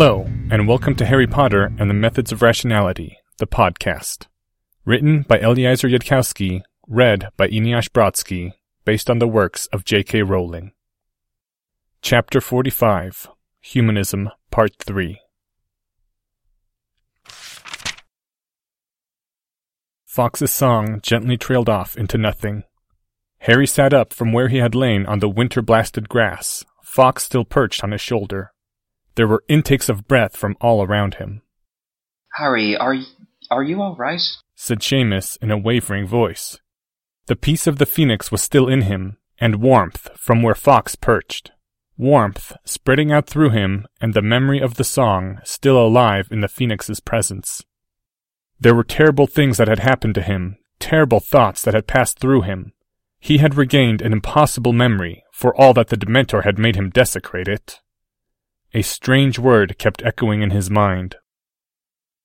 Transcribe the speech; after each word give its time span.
Hello, 0.00 0.28
and 0.48 0.68
welcome 0.68 0.94
to 0.94 1.04
Harry 1.04 1.26
Potter 1.26 1.72
and 1.76 1.90
the 1.90 1.94
Methods 1.94 2.30
of 2.30 2.40
Rationality, 2.40 3.18
the 3.38 3.48
podcast. 3.48 4.28
Written 4.84 5.22
by 5.22 5.40
Eliezer 5.40 5.88
Yudkowsky, 5.88 6.62
read 6.86 7.30
by 7.36 7.48
Eneasz 7.48 7.88
Brodsky, 7.88 8.52
based 8.84 9.10
on 9.10 9.18
the 9.18 9.26
works 9.26 9.66
of 9.72 9.84
J.K. 9.84 10.22
Rowling. 10.22 10.70
Chapter 12.00 12.40
45 12.40 13.26
Humanism, 13.60 14.30
Part 14.52 14.76
3 14.78 15.18
Fawkes's 20.04 20.52
song 20.52 21.00
gently 21.02 21.36
trailed 21.36 21.68
off 21.68 21.96
into 21.96 22.16
nothing. 22.16 22.62
Harry 23.38 23.66
sat 23.66 23.92
up 23.92 24.12
from 24.12 24.32
where 24.32 24.46
he 24.46 24.58
had 24.58 24.76
lain 24.76 25.06
on 25.06 25.18
the 25.18 25.28
winter 25.28 25.60
blasted 25.60 26.08
grass, 26.08 26.64
Fawkes 26.84 27.24
still 27.24 27.44
perched 27.44 27.82
on 27.82 27.90
his 27.90 28.00
shoulder. 28.00 28.52
There 29.18 29.26
were 29.26 29.42
intakes 29.48 29.88
of 29.88 30.06
breath 30.06 30.36
from 30.36 30.56
all 30.60 30.80
around 30.80 31.14
him. 31.14 31.42
Harry, 32.36 32.76
are 32.76 32.94
y- 32.94 33.02
are 33.50 33.64
you 33.64 33.82
all 33.82 33.96
right? 33.96 34.22
said 34.54 34.78
Seamus 34.78 35.36
in 35.42 35.50
a 35.50 35.58
wavering 35.58 36.06
voice. 36.06 36.60
The 37.26 37.34
peace 37.34 37.66
of 37.66 37.78
the 37.78 37.84
phoenix 37.84 38.30
was 38.30 38.42
still 38.42 38.68
in 38.68 38.82
him, 38.82 39.18
and 39.40 39.60
warmth 39.60 40.08
from 40.16 40.40
where 40.40 40.54
Fawkes 40.54 40.94
perched. 40.94 41.50
Warmth 41.96 42.56
spreading 42.64 43.10
out 43.10 43.26
through 43.26 43.50
him, 43.50 43.88
and 44.00 44.14
the 44.14 44.22
memory 44.22 44.60
of 44.60 44.74
the 44.74 44.84
song 44.84 45.40
still 45.42 45.84
alive 45.84 46.28
in 46.30 46.38
the 46.38 46.46
phoenix's 46.46 47.00
presence. 47.00 47.64
There 48.60 48.76
were 48.76 48.84
terrible 48.84 49.26
things 49.26 49.56
that 49.56 49.66
had 49.66 49.80
happened 49.80 50.14
to 50.14 50.22
him, 50.22 50.58
terrible 50.78 51.18
thoughts 51.18 51.62
that 51.62 51.74
had 51.74 51.88
passed 51.88 52.20
through 52.20 52.42
him. 52.42 52.72
He 53.18 53.38
had 53.38 53.56
regained 53.56 54.00
an 54.00 54.12
impossible 54.12 54.72
memory, 54.72 55.24
for 55.32 55.52
all 55.60 55.74
that 55.74 55.88
the 55.88 55.96
Dementor 55.96 56.44
had 56.44 56.56
made 56.56 56.76
him 56.76 56.88
desecrate 56.88 57.48
it. 57.48 57.80
A 58.74 58.82
strange 58.82 59.38
word 59.38 59.78
kept 59.78 60.04
echoing 60.04 60.42
in 60.42 60.50
his 60.50 60.68
mind. 60.68 61.16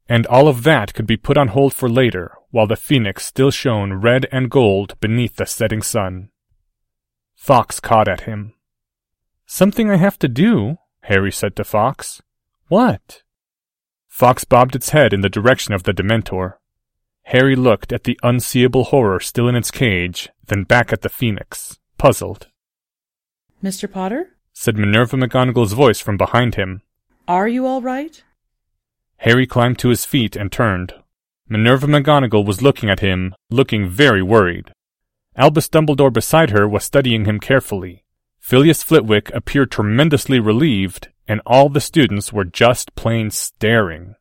And 0.09 0.25
all 0.27 0.47
of 0.47 0.63
that 0.63 0.93
could 0.93 1.07
be 1.07 1.15
put 1.15 1.37
on 1.37 1.49
hold 1.49 1.73
for 1.73 1.89
later, 1.89 2.33
while 2.51 2.67
the 2.67 2.75
phoenix 2.75 3.25
still 3.25 3.51
shone 3.51 3.93
red 3.93 4.27
and 4.31 4.51
gold 4.51 4.99
beneath 4.99 5.37
the 5.37 5.45
setting 5.45 5.81
sun. 5.81 6.29
Fawkes 7.35 7.79
caught 7.79 8.07
at 8.07 8.21
him. 8.21 8.53
Something 9.45 9.89
I 9.89 9.95
have 9.95 10.19
to 10.19 10.27
do, 10.27 10.77
Harry 11.03 11.31
said 11.31 11.55
to 11.55 11.63
Fawkes. 11.63 12.21
What? 12.67 13.23
Fawkes 14.07 14.43
bobbed 14.43 14.75
its 14.75 14.89
head 14.89 15.13
in 15.13 15.21
the 15.21 15.29
direction 15.29 15.73
of 15.73 15.83
the 15.83 15.93
Dementor. 15.93 16.55
Harry 17.23 17.55
looked 17.55 17.93
at 17.93 18.03
the 18.03 18.19
unseeable 18.21 18.85
horror 18.85 19.19
still 19.19 19.47
in 19.47 19.55
its 19.55 19.71
cage, 19.71 20.29
then 20.47 20.63
back 20.63 20.91
at 20.91 21.01
the 21.01 21.09
phoenix, 21.09 21.79
puzzled. 21.97 22.49
Mr. 23.63 23.91
Potter? 23.91 24.32
Said 24.53 24.77
Minerva 24.77 25.17
McGonagall's 25.17 25.73
voice 25.73 25.99
from 25.99 26.17
behind 26.17 26.55
him. 26.55 26.81
Are 27.27 27.47
you 27.47 27.65
all 27.65 27.81
right? 27.81 28.23
Harry 29.17 29.47
climbed 29.47 29.79
to 29.79 29.89
his 29.89 30.05
feet 30.05 30.35
and 30.35 30.51
turned. 30.51 30.93
Minerva 31.49 31.87
McGonagall 31.87 32.45
was 32.45 32.61
looking 32.61 32.89
at 32.89 32.99
him, 32.99 33.35
looking 33.49 33.89
very 33.89 34.21
worried. 34.21 34.71
Albus 35.35 35.67
Dumbledore 35.67 36.13
beside 36.13 36.51
her 36.51 36.67
was 36.67 36.83
studying 36.83 37.25
him 37.25 37.39
carefully. 37.39 38.03
Filius 38.39 38.83
Flitwick 38.83 39.31
appeared 39.33 39.71
tremendously 39.71 40.39
relieved, 40.39 41.09
and 41.27 41.41
all 41.45 41.69
the 41.69 41.81
students 41.81 42.31
were 42.31 42.43
just 42.43 42.93
plain 42.95 43.31
staring. 43.31 44.15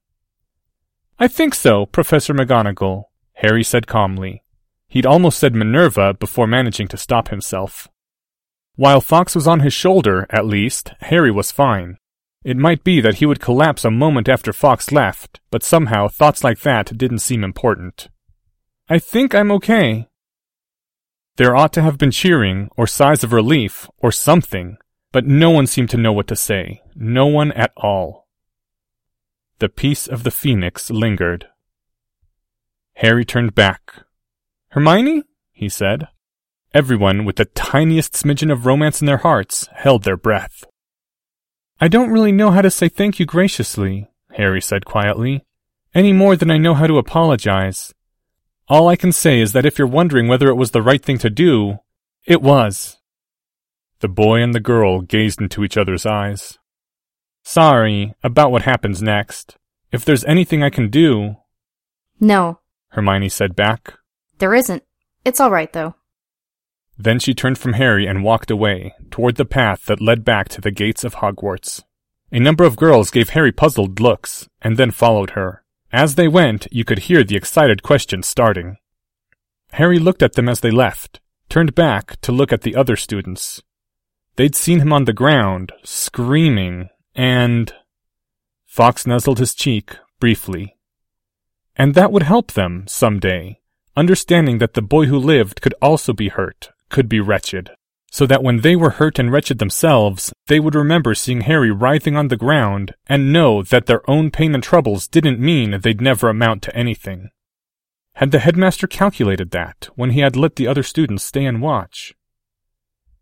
I 1.19 1.28
think 1.28 1.55
so, 1.55 1.86
Professor 1.86 2.33
McGonagall, 2.33 3.05
Harry 3.34 3.64
said 3.64 3.86
calmly. 3.86 4.42
He'd 4.88 5.06
almost 5.06 5.38
said 5.38 5.55
Minerva 5.55 6.14
before 6.14 6.47
managing 6.47 6.88
to 6.88 6.97
stop 6.97 7.28
himself. 7.28 7.88
While 8.77 9.00
Fawkes 9.00 9.34
was 9.34 9.47
on 9.47 9.60
his 9.60 9.75
shoulder, 9.75 10.27
at 10.31 10.47
least, 10.47 10.93
Harry 11.00 11.31
was 11.31 11.53
fine. 11.53 11.99
It 12.43 12.56
might 12.56 12.83
be 12.83 13.00
that 13.00 13.16
he 13.16 13.27
would 13.27 13.41
collapse 13.41 13.84
a 13.84 13.91
moment 13.91 14.28
after 14.28 14.53
Fawkes 14.53 14.91
left, 14.91 15.41
but 15.50 15.62
somehow 15.62 16.09
thoughts 16.09 16.43
like 16.43 16.60
that 16.60 16.97
didn't 16.97 17.19
seem 17.19 17.44
important. 17.44 18.09
I 18.88 18.99
think 18.99 19.34
I'm 19.34 19.53
okay. 19.53 20.09
There 21.37 21.55
ought 21.55 21.72
to 21.75 21.82
have 21.82 21.99
been 21.99 22.11
cheering, 22.11 22.69
or 22.77 22.87
sighs 22.87 23.22
of 23.22 23.32
relief, 23.32 23.88
or 23.99 24.11
something, 24.11 24.78
but 25.12 25.27
no 25.27 25.50
one 25.50 25.66
seemed 25.66 25.91
to 25.91 25.97
know 25.97 26.12
what 26.12 26.27
to 26.28 26.37
say. 26.37 26.82
No 26.94 27.27
one 27.27 27.53
at 27.53 27.72
all. 27.77 28.27
The 29.59 29.69
peace 29.69 30.06
of 30.06 30.25
the 30.25 30.31
phoenix 30.31 30.91
lingered. 30.91 31.47
Harry 32.94 33.25
turned 33.25 33.55
back. 33.55 34.05
Hermione? 34.71 35.22
he 35.53 35.69
said. 35.69 36.09
Everyone 36.75 37.27
with 37.27 37.37
the 37.37 37.44
tiniest 37.44 38.15
smidgen 38.15 38.50
of 38.50 38.65
romance 38.65 39.03
in 39.03 39.06
their 39.06 39.19
hearts 39.19 39.69
held 39.75 40.05
their 40.05 40.16
breath. 40.16 40.65
I 41.81 41.88
don't 41.88 42.10
really 42.10 42.33
know 42.33 42.50
how 42.50 42.62
to 42.62 42.71
say 42.71 42.88
thank 42.88 43.21
you 43.21 43.27
graciously, 43.27 44.09
Harry 44.37 44.62
said 44.62 44.87
quietly, 44.87 45.44
any 45.94 46.15
more 46.15 46.34
than 46.34 46.50
I 46.50 46.56
know 46.56 46.72
how 46.72 46.87
to 46.87 46.97
apologize. 46.97 47.93
All 48.69 48.88
I 48.88 48.97
can 48.97 49.12
say 49.12 49.41
is 49.41 49.53
that 49.53 49.66
if 49.66 49.78
you're 49.78 49.87
wondering 49.87 50.28
whether 50.28 50.49
it 50.49 50.55
was 50.55 50.71
the 50.71 50.81
right 50.81 51.03
thing 51.05 51.19
to 51.19 51.28
do, 51.28 51.78
it 52.25 52.41
was. 52.41 52.99
The 54.00 54.09
boy 54.09 54.43
and 54.43 54.55
the 54.55 54.61
girl 54.61 55.03
gazed 55.03 55.43
into 55.43 55.65
each 55.65 55.77
other's 55.77 56.06
eyes. 56.06 56.59
Sorry 57.43 58.15
about 58.22 58.50
what 58.50 58.62
happens 58.62 59.03
next. 59.03 59.56
If 59.91 60.06
there's 60.06 60.25
anything 60.25 60.62
I 60.62 60.71
can 60.71 60.88
do. 60.88 61.37
No, 62.19 62.61
Hermione 62.93 63.28
said 63.28 63.55
back. 63.55 63.94
there 64.38 64.55
isn't. 64.55 64.84
It's 65.25 65.38
all 65.38 65.50
right, 65.50 65.72
though. 65.72 65.94
Then 67.02 67.18
she 67.18 67.34
turned 67.34 67.58
from 67.58 67.72
Harry 67.72 68.06
and 68.06 68.22
walked 68.22 68.48
away, 68.48 68.94
toward 69.10 69.34
the 69.34 69.44
path 69.44 69.86
that 69.86 70.00
led 70.00 70.24
back 70.24 70.48
to 70.50 70.60
the 70.60 70.70
gates 70.70 71.02
of 71.02 71.16
Hogwarts. 71.16 71.82
A 72.30 72.38
number 72.38 72.62
of 72.62 72.76
girls 72.76 73.10
gave 73.10 73.30
Harry 73.30 73.50
puzzled 73.50 73.98
looks, 73.98 74.48
and 74.60 74.76
then 74.76 74.92
followed 74.92 75.30
her. 75.30 75.64
As 75.92 76.14
they 76.14 76.28
went, 76.28 76.68
you 76.70 76.84
could 76.84 77.00
hear 77.00 77.24
the 77.24 77.34
excited 77.34 77.82
questions 77.82 78.28
starting. 78.28 78.76
Harry 79.72 79.98
looked 79.98 80.22
at 80.22 80.34
them 80.34 80.48
as 80.48 80.60
they 80.60 80.70
left, 80.70 81.20
turned 81.48 81.74
back 81.74 82.20
to 82.20 82.30
look 82.30 82.52
at 82.52 82.60
the 82.62 82.76
other 82.76 82.94
students. 82.94 83.60
They'd 84.36 84.54
seen 84.54 84.78
him 84.78 84.92
on 84.92 85.04
the 85.04 85.12
ground, 85.12 85.72
screaming, 85.82 86.88
and... 87.16 87.74
Fawkes 88.64 89.08
nuzzled 89.08 89.40
his 89.40 89.54
cheek, 89.54 89.96
briefly. 90.20 90.76
And 91.74 91.96
that 91.96 92.12
would 92.12 92.22
help 92.22 92.52
them, 92.52 92.84
some 92.86 93.19
day, 93.19 93.58
understanding 93.96 94.58
that 94.58 94.74
the 94.74 94.82
boy 94.82 95.06
who 95.06 95.19
lived 95.19 95.60
could 95.60 95.74
also 95.82 96.12
be 96.12 96.28
hurt, 96.28 96.70
could 96.92 97.08
be 97.08 97.19
wretched, 97.19 97.70
so 98.12 98.26
that 98.26 98.44
when 98.44 98.60
they 98.60 98.76
were 98.76 98.91
hurt 98.91 99.19
and 99.19 99.32
wretched 99.32 99.58
themselves, 99.58 100.32
they 100.47 100.60
would 100.60 100.76
remember 100.76 101.14
seeing 101.14 101.41
Harry 101.41 101.72
writhing 101.72 102.14
on 102.14 102.28
the 102.28 102.36
ground 102.36 102.94
and 103.08 103.32
know 103.32 103.62
that 103.64 103.86
their 103.86 104.08
own 104.08 104.30
pain 104.30 104.54
and 104.54 104.62
troubles 104.62 105.08
didn't 105.08 105.41
mean 105.41 105.81
they'd 105.81 106.00
never 106.00 106.28
amount 106.28 106.62
to 106.62 106.76
anything. 106.76 107.31
Had 108.16 108.31
the 108.31 108.38
headmaster 108.38 108.86
calculated 108.86 109.50
that 109.50 109.88
when 109.97 110.10
he 110.10 110.20
had 110.20 110.36
let 110.36 110.56
the 110.56 110.69
other 110.69 110.82
students 110.82 111.25
stay 111.25 111.47
and 111.47 111.62
watch? 111.62 112.14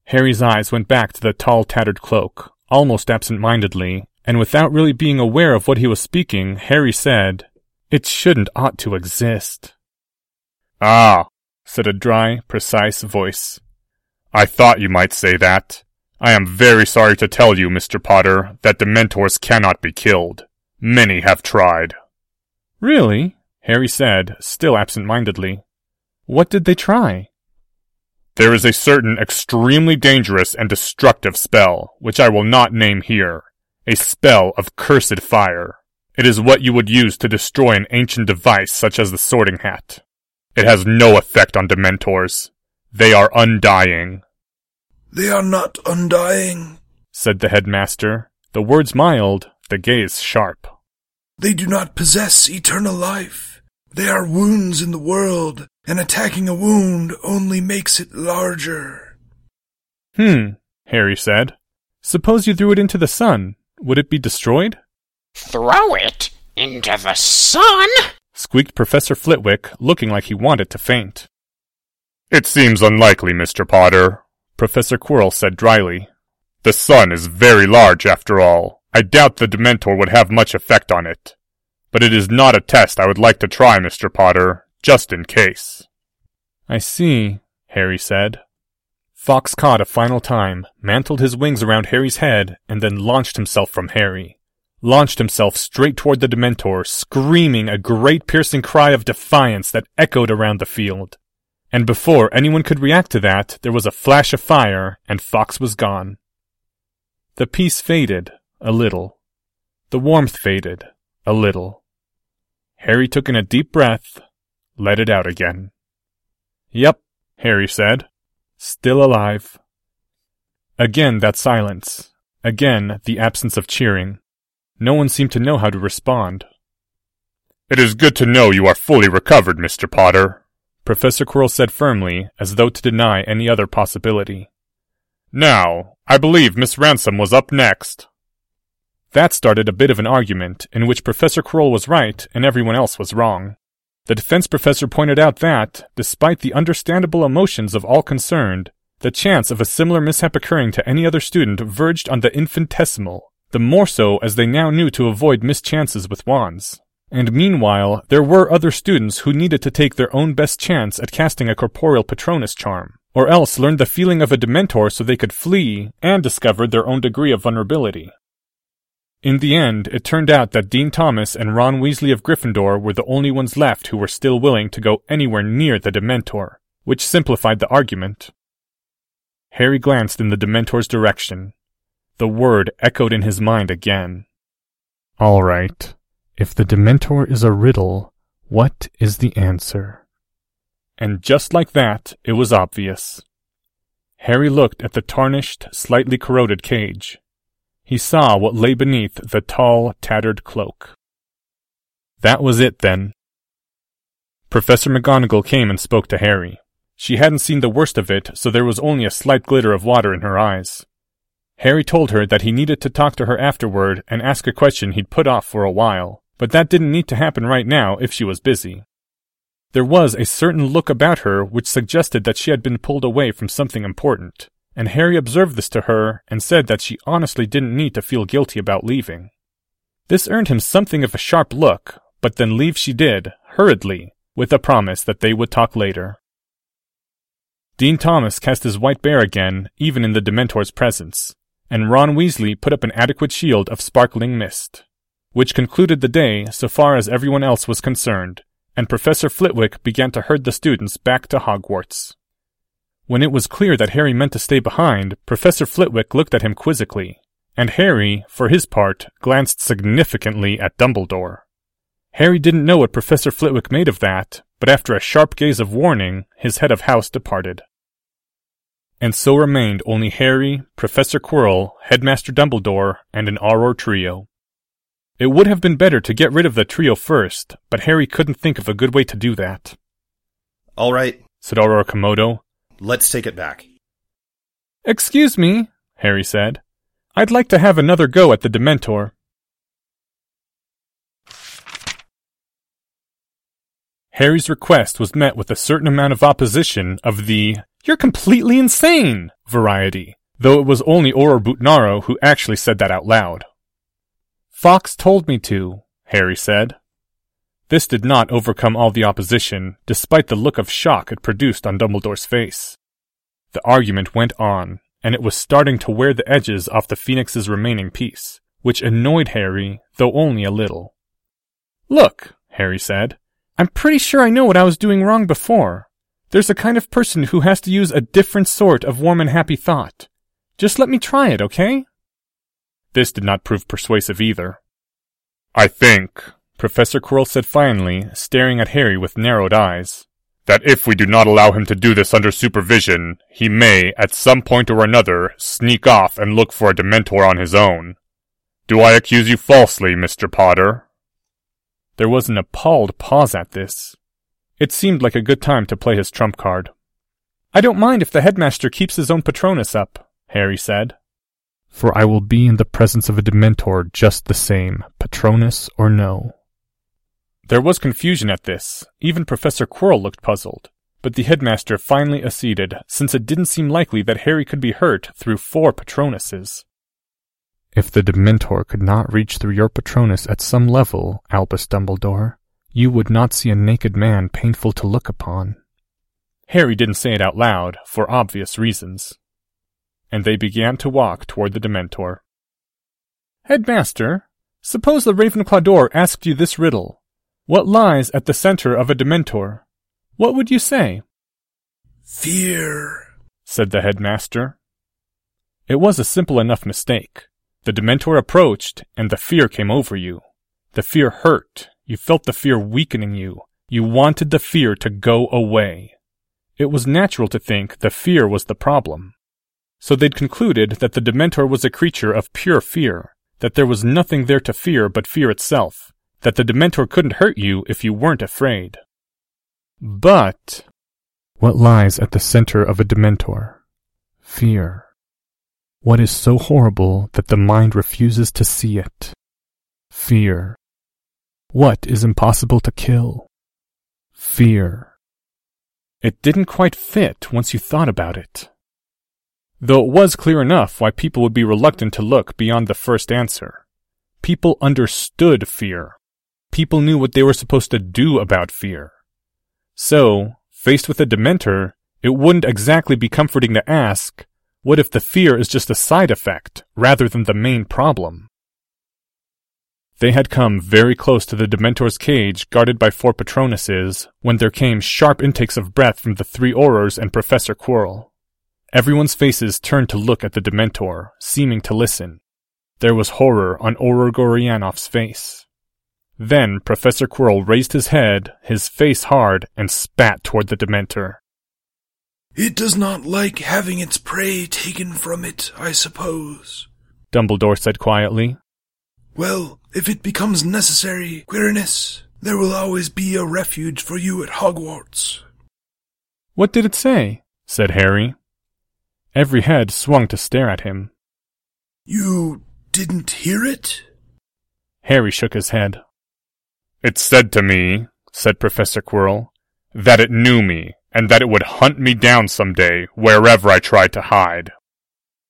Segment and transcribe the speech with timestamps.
[0.07, 5.21] Harry's eyes went back to the tall, tattered cloak, almost absent-mindedly, and without really being
[5.21, 7.47] aware of what he was speaking, Harry said,
[7.93, 9.75] It shouldn't ought to exist.
[10.81, 11.29] Ah,
[11.71, 13.61] said a dry, precise voice.
[14.33, 15.85] I thought you might say that.
[16.21, 18.03] I am very sorry to tell you, Mr.
[18.03, 20.47] Potter, that Dementors cannot be killed.
[20.81, 21.95] Many have tried.
[22.81, 23.37] Really?
[23.61, 25.63] Harry said, still absent-mindedly.
[26.27, 27.29] What did they try?
[28.35, 33.45] There is a certain extremely dangerous and destructive spell, which I will not name here.
[33.87, 35.77] A spell of cursed fire.
[36.19, 39.59] It is what you would use to destroy an ancient device such as the sorting
[39.59, 40.01] hat.
[40.57, 42.51] It has no effect on Dementors.
[42.93, 44.23] They are undying,
[45.13, 46.79] They are not undying.
[47.13, 50.67] said the headmaster, the words mild, the gaze sharp.
[51.39, 53.63] They do not possess eternal life.
[53.95, 59.17] They are wounds in the world, and attacking a wound only makes it larger.
[60.17, 60.51] Hmm,
[60.87, 61.57] Harry said.
[62.03, 63.57] Suppose you threw it into the sun.
[63.81, 64.79] Would it be destroyed?
[65.35, 67.89] Throw it into the sun?
[68.41, 71.29] Squeaked Professor Flitwick, looking like he wanted to faint.
[72.31, 73.69] It seems unlikely, Mr.
[73.69, 74.23] Potter,
[74.57, 76.09] Professor Quirrell said dryly.
[76.63, 78.83] The sun is very large after all.
[78.95, 81.37] I doubt the Dementor would have much effect on it.
[81.91, 84.11] But it is not a test I would like to try, Mr.
[84.11, 85.87] Potter, just in case.
[86.67, 88.41] I see, Harry said.
[89.13, 93.69] Fawkes caught a final time, mantled his wings around Harry's head, and then launched himself
[93.69, 94.40] from Harry.
[94.83, 100.31] Launched himself straight toward the Dementor, screaming a great piercing cry of defiance that echoed
[100.31, 101.19] around the field.
[101.73, 105.61] And before anyone could react to that, there was a flash of fire, and Fawkes
[105.61, 106.17] was gone.
[107.37, 109.19] The peace faded, a little.
[109.91, 110.85] The warmth faded,
[111.27, 111.85] a little.
[112.77, 114.21] Harry took in a deep breath,
[114.79, 115.71] let it out again.
[116.71, 117.01] Yep,
[117.37, 118.07] Harry said.
[118.57, 119.59] Still alive.
[120.79, 122.13] Again that silence.
[122.43, 124.20] Again the absence of cheering.
[124.81, 126.47] No one seemed to know how to respond.
[127.69, 129.89] It is good to know you are fully recovered, Mr.
[129.89, 130.41] Potter,
[130.85, 134.51] Professor Quirrell said firmly, as though to deny any other possibility.
[135.33, 138.09] Now, I believe Miss Ransom was up next.
[139.13, 142.75] That started a bit of an argument, in which Professor Quirrell was right and everyone
[142.75, 143.57] else was wrong.
[144.07, 149.51] The defense professor pointed out that, despite the understandable emotions of all concerned, the chance
[149.51, 153.87] of a similar mishap occurring to any other student verged on the infinitesimal, the more
[153.87, 156.81] so as they now knew to avoid mischances with wands.
[157.11, 161.11] And meanwhile, there were other students who needed to take their own best chance at
[161.11, 165.17] casting a corporeal Patronus charm, or else learn the feeling of a Dementor so they
[165.17, 168.11] could flee and discover their own degree of vulnerability.
[169.23, 172.95] In the end, it turned out that Dean Thomas and Ron Weasley of Gryffindor were
[172.95, 176.55] the only ones left who were still willing to go anywhere near the Dementor,
[176.85, 178.31] which simplified the argument.
[179.55, 181.53] Harry glanced in the Dementor's direction.
[182.21, 184.27] The word echoed in his mind again.
[185.19, 185.95] All right.
[186.37, 188.13] If the Dementor is a riddle,
[188.47, 190.07] what is the answer?
[190.99, 193.23] And just like that, it was obvious.
[194.19, 197.17] Harry looked at the tarnished, slightly corroded cage.
[197.85, 200.91] He saw what lay beneath the tall, tattered cloak.
[202.21, 203.15] That was it, then.
[204.51, 206.61] Professor McGonagall came and spoke to Harry.
[206.97, 209.87] She hadn't seen the worst of it, so there was only a slight glitter of
[209.87, 210.85] water in her eyes.
[211.61, 214.93] Harry told her that he needed to talk to her afterward and ask a question
[214.93, 218.11] he'd put off for a while but that didn't need to happen right now if
[218.11, 218.83] she was busy.
[219.73, 223.31] There was a certain look about her which suggested that she had been pulled away
[223.31, 227.77] from something important, and Harry observed this to her and said that she honestly didn't
[227.77, 229.29] need to feel guilty about leaving.
[230.09, 234.51] This earned him something of a sharp look, but then leave she did, hurriedly, with
[234.51, 236.17] a promise that they would talk later.
[237.77, 241.35] Dean Thomas cast his white bear again, even in the Dementor's presence,
[241.71, 244.85] and Ron Weasley put up an adequate shield of sparkling mist
[245.33, 248.43] which concluded the day so far as everyone else was concerned,
[248.77, 252.15] and Professor Flitwick began to herd the students back to Hogwarts.
[253.07, 256.55] When it was clear that Harry meant to stay behind, Professor Flitwick looked at him
[256.55, 257.19] quizzically,
[257.57, 261.39] and Harry, for his part, glanced significantly at Dumbledore.
[262.13, 265.73] Harry didn't know what Professor Flitwick made of that, but after a sharp gaze of
[265.73, 267.63] warning, his head of house departed.
[269.01, 274.29] And so remained only Harry, Professor Quirrell, Headmaster Dumbledore, and an Auror trio.
[275.19, 278.41] It would have been better to get rid of the trio first, but Harry couldn't
[278.41, 279.77] think of a good way to do that.
[280.77, 282.41] All right, said Auror Komodo.
[282.79, 283.67] Let's take it back.
[284.85, 286.63] Excuse me, Harry said.
[287.15, 289.13] I'd like to have another go at the Dementor.
[294.21, 299.31] Harry's request was met with a certain amount of opposition of the You're completely insane
[299.49, 303.47] variety, though it was only Auror Bootnaro who actually said that out loud.
[304.51, 306.77] Fawkes told me to, Harry said.
[307.71, 311.79] This did not overcome all the opposition, despite the look of shock it produced on
[311.79, 312.77] Dumbledore's face.
[313.53, 317.49] The argument went on, and it was starting to wear the edges off the Phoenix's
[317.49, 320.95] remaining peace, which annoyed Harry, though only a little.
[321.89, 323.17] Look, Harry said,
[323.61, 325.91] I'm pretty sure I know what I was doing wrong before.
[326.31, 329.29] There's a kind of person who has to use a different sort of warm and
[329.29, 330.09] happy thought.
[330.57, 331.85] Just let me try it, okay?
[332.95, 334.61] This did not prove persuasive either.
[335.55, 336.25] I think,
[336.57, 340.07] Professor Quirrell said finally, staring at Harry with narrowed eyes,
[340.47, 344.15] that if we do not allow him to do this under supervision, he may, at
[344.15, 347.97] some point or another, sneak off and look for a Dementor on his own.
[348.67, 350.33] Do I accuse you falsely, Mr.
[350.33, 350.87] Potter?
[352.01, 353.95] There was an appalled pause at this.
[354.59, 356.71] It seemed like a good time to play his trump card.
[357.53, 360.95] I don't mind if the headmaster keeps his own Patronus up, Harry said
[361.71, 365.89] for I will be in the presence of a Dementor just the same, Patronus or
[365.89, 366.33] no.
[367.49, 368.85] There was confusion at this.
[369.01, 370.71] Even Professor Quirrell looked puzzled.
[371.03, 375.09] But the headmaster finally acceded, since it didn't seem likely that Harry could be hurt
[375.17, 376.65] through four Patronuses.
[377.73, 382.35] If the Dementor could not reach through your Patronus at some level, Albus Dumbledore,
[382.73, 385.57] you would not see a naked man painful to look upon.
[386.49, 389.15] Harry didn't say it out loud, for obvious reasons.
[390.11, 392.19] And they began to walk toward the Dementor.
[393.45, 394.29] Headmaster,
[394.61, 397.03] suppose the Ravenclaw door asked you this riddle.
[397.47, 399.61] What lies at the center of a Dementor?
[400.17, 401.03] What would you say?
[402.05, 403.07] Fear.
[403.45, 404.59] said the headmaster.
[405.69, 407.29] It was a simple enough mistake.
[407.65, 410.21] The Dementor approached, and the fear came over you.
[410.73, 411.69] The fear hurt.
[411.85, 413.43] You felt the fear weakening you.
[413.69, 415.95] You wanted the fear to go away.
[416.57, 419.15] It was natural to think the fear was the problem.
[419.79, 423.85] So they'd concluded that the Dementor was a creature of pure fear, that there was
[423.85, 427.93] nothing there to fear but fear itself, that the Dementor couldn't hurt you if you
[427.93, 428.79] weren't afraid.
[429.81, 430.65] But
[431.39, 433.61] what lies at the center of a Dementor?
[434.21, 434.85] Fear.
[435.83, 439.15] What is so horrible that the mind refuses to see it?
[439.91, 440.55] Fear.
[441.53, 443.27] What is impossible to kill?
[444.13, 444.93] Fear.
[446.03, 448.51] It didn't quite fit once you thought about it.
[449.59, 453.11] Though it was clear enough why people would be reluctant to look beyond the first
[453.11, 453.65] answer.
[454.21, 455.97] People understood fear.
[456.53, 458.93] People knew what they were supposed to do about fear.
[459.75, 461.73] So, faced with a Dementor,
[462.03, 464.27] it wouldn't exactly be comforting to ask,
[464.63, 468.29] what if the fear is just a side effect rather than the main problem?
[470.01, 474.51] They had come very close to the Dementor's cage guarded by four Patronuses when there
[474.51, 478.11] came sharp intakes of breath from the three Aurors and Professor Quirrell.
[478.73, 482.21] Everyone's faces turned to look at the Dementor, seeming to listen.
[482.79, 485.47] There was horror on Auror Gorianov's face.
[486.19, 491.20] Then Professor Quirrell raised his head, his face hard, and spat toward the Dementor.
[492.35, 496.69] It does not like having its prey taken from it, I suppose.
[497.13, 498.37] Dumbledore said quietly.
[499.17, 504.31] Well, if it becomes necessary, Quirinus, there will always be a refuge for you at
[504.31, 505.23] Hogwarts.
[506.35, 507.23] What did it say?
[507.47, 508.15] said Harry.
[509.15, 510.91] Every head swung to stare at him.
[511.85, 513.83] You didn't hear it?
[514.83, 515.83] Harry shook his head.
[516.83, 519.29] It said to me, said Professor Quirrell,
[519.75, 523.59] that it knew me, and that it would hunt me down some day, wherever I
[523.59, 524.53] tried to hide.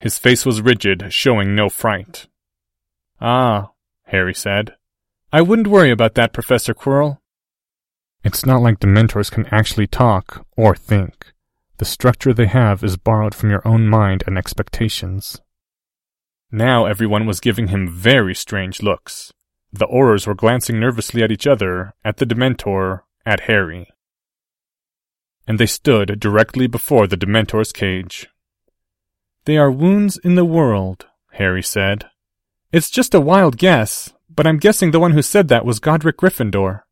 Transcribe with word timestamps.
His 0.01 0.19
face 0.19 0.47
was 0.47 0.63
rigid, 0.63 1.13
showing 1.13 1.55
no 1.55 1.69
fright. 1.69 2.29
Ah, 3.21 3.73
Harry 4.07 4.35
said. 4.35 4.75
I 5.33 5.43
wouldn't 5.43 5.69
worry 5.69 5.91
about 5.91 6.15
that, 6.15 6.33
Professor 6.33 6.75
Quirrell. 6.75 7.19
It's 8.25 8.45
not 8.45 8.63
like 8.63 8.81
Dementors 8.81 9.31
can 9.31 9.47
actually 9.47 9.87
talk 9.87 10.47
or 10.57 10.75
think. 10.75 11.33
The 11.79 11.85
structure 11.85 12.35
they 12.35 12.47
have 12.47 12.83
is 12.83 12.97
borrowed 12.97 13.35
from 13.35 13.51
your 13.51 13.67
own 13.67 13.87
mind 13.87 14.25
and 14.27 14.37
expectations. 14.37 15.41
Now 16.51 16.87
everyone 16.87 17.27
was 17.27 17.41
giving 17.41 17.69
him 17.69 17.89
very 17.89 18.35
strange 18.35 18.83
looks. 18.83 19.33
The 19.73 19.87
Aurors 19.87 20.27
were 20.27 20.35
glancing 20.35 20.81
nervously 20.81 21.23
at 21.23 21.31
each 21.31 21.47
other, 21.47 21.95
at 22.05 22.17
the 22.17 22.27
Dementor, 22.27 23.03
at 23.25 23.41
Harry. 23.41 23.89
And 25.47 25.59
they 25.59 25.67
stood 25.67 26.21
directly 26.21 26.67
before 26.67 27.07
the 27.07 27.17
Dementor's 27.17 27.73
cage. 27.73 28.29
They 29.45 29.57
are 29.57 29.71
wounds 29.71 30.19
in 30.19 30.35
the 30.35 30.45
world, 30.45 31.07
Harry 31.33 31.63
said. 31.63 32.07
It's 32.73 32.91
just 32.91 33.15
a 33.15 33.21
wild 33.21 33.57
guess, 33.57 34.13
but 34.29 34.47
I'm 34.47 34.59
guessing 34.59 34.91
the 34.91 35.01
one 35.01 35.13
who 35.13 35.23
said 35.23 35.49
that 35.49 35.65
was 35.65 35.81
Godric 35.81 36.19
Gryffindor. 36.19 36.83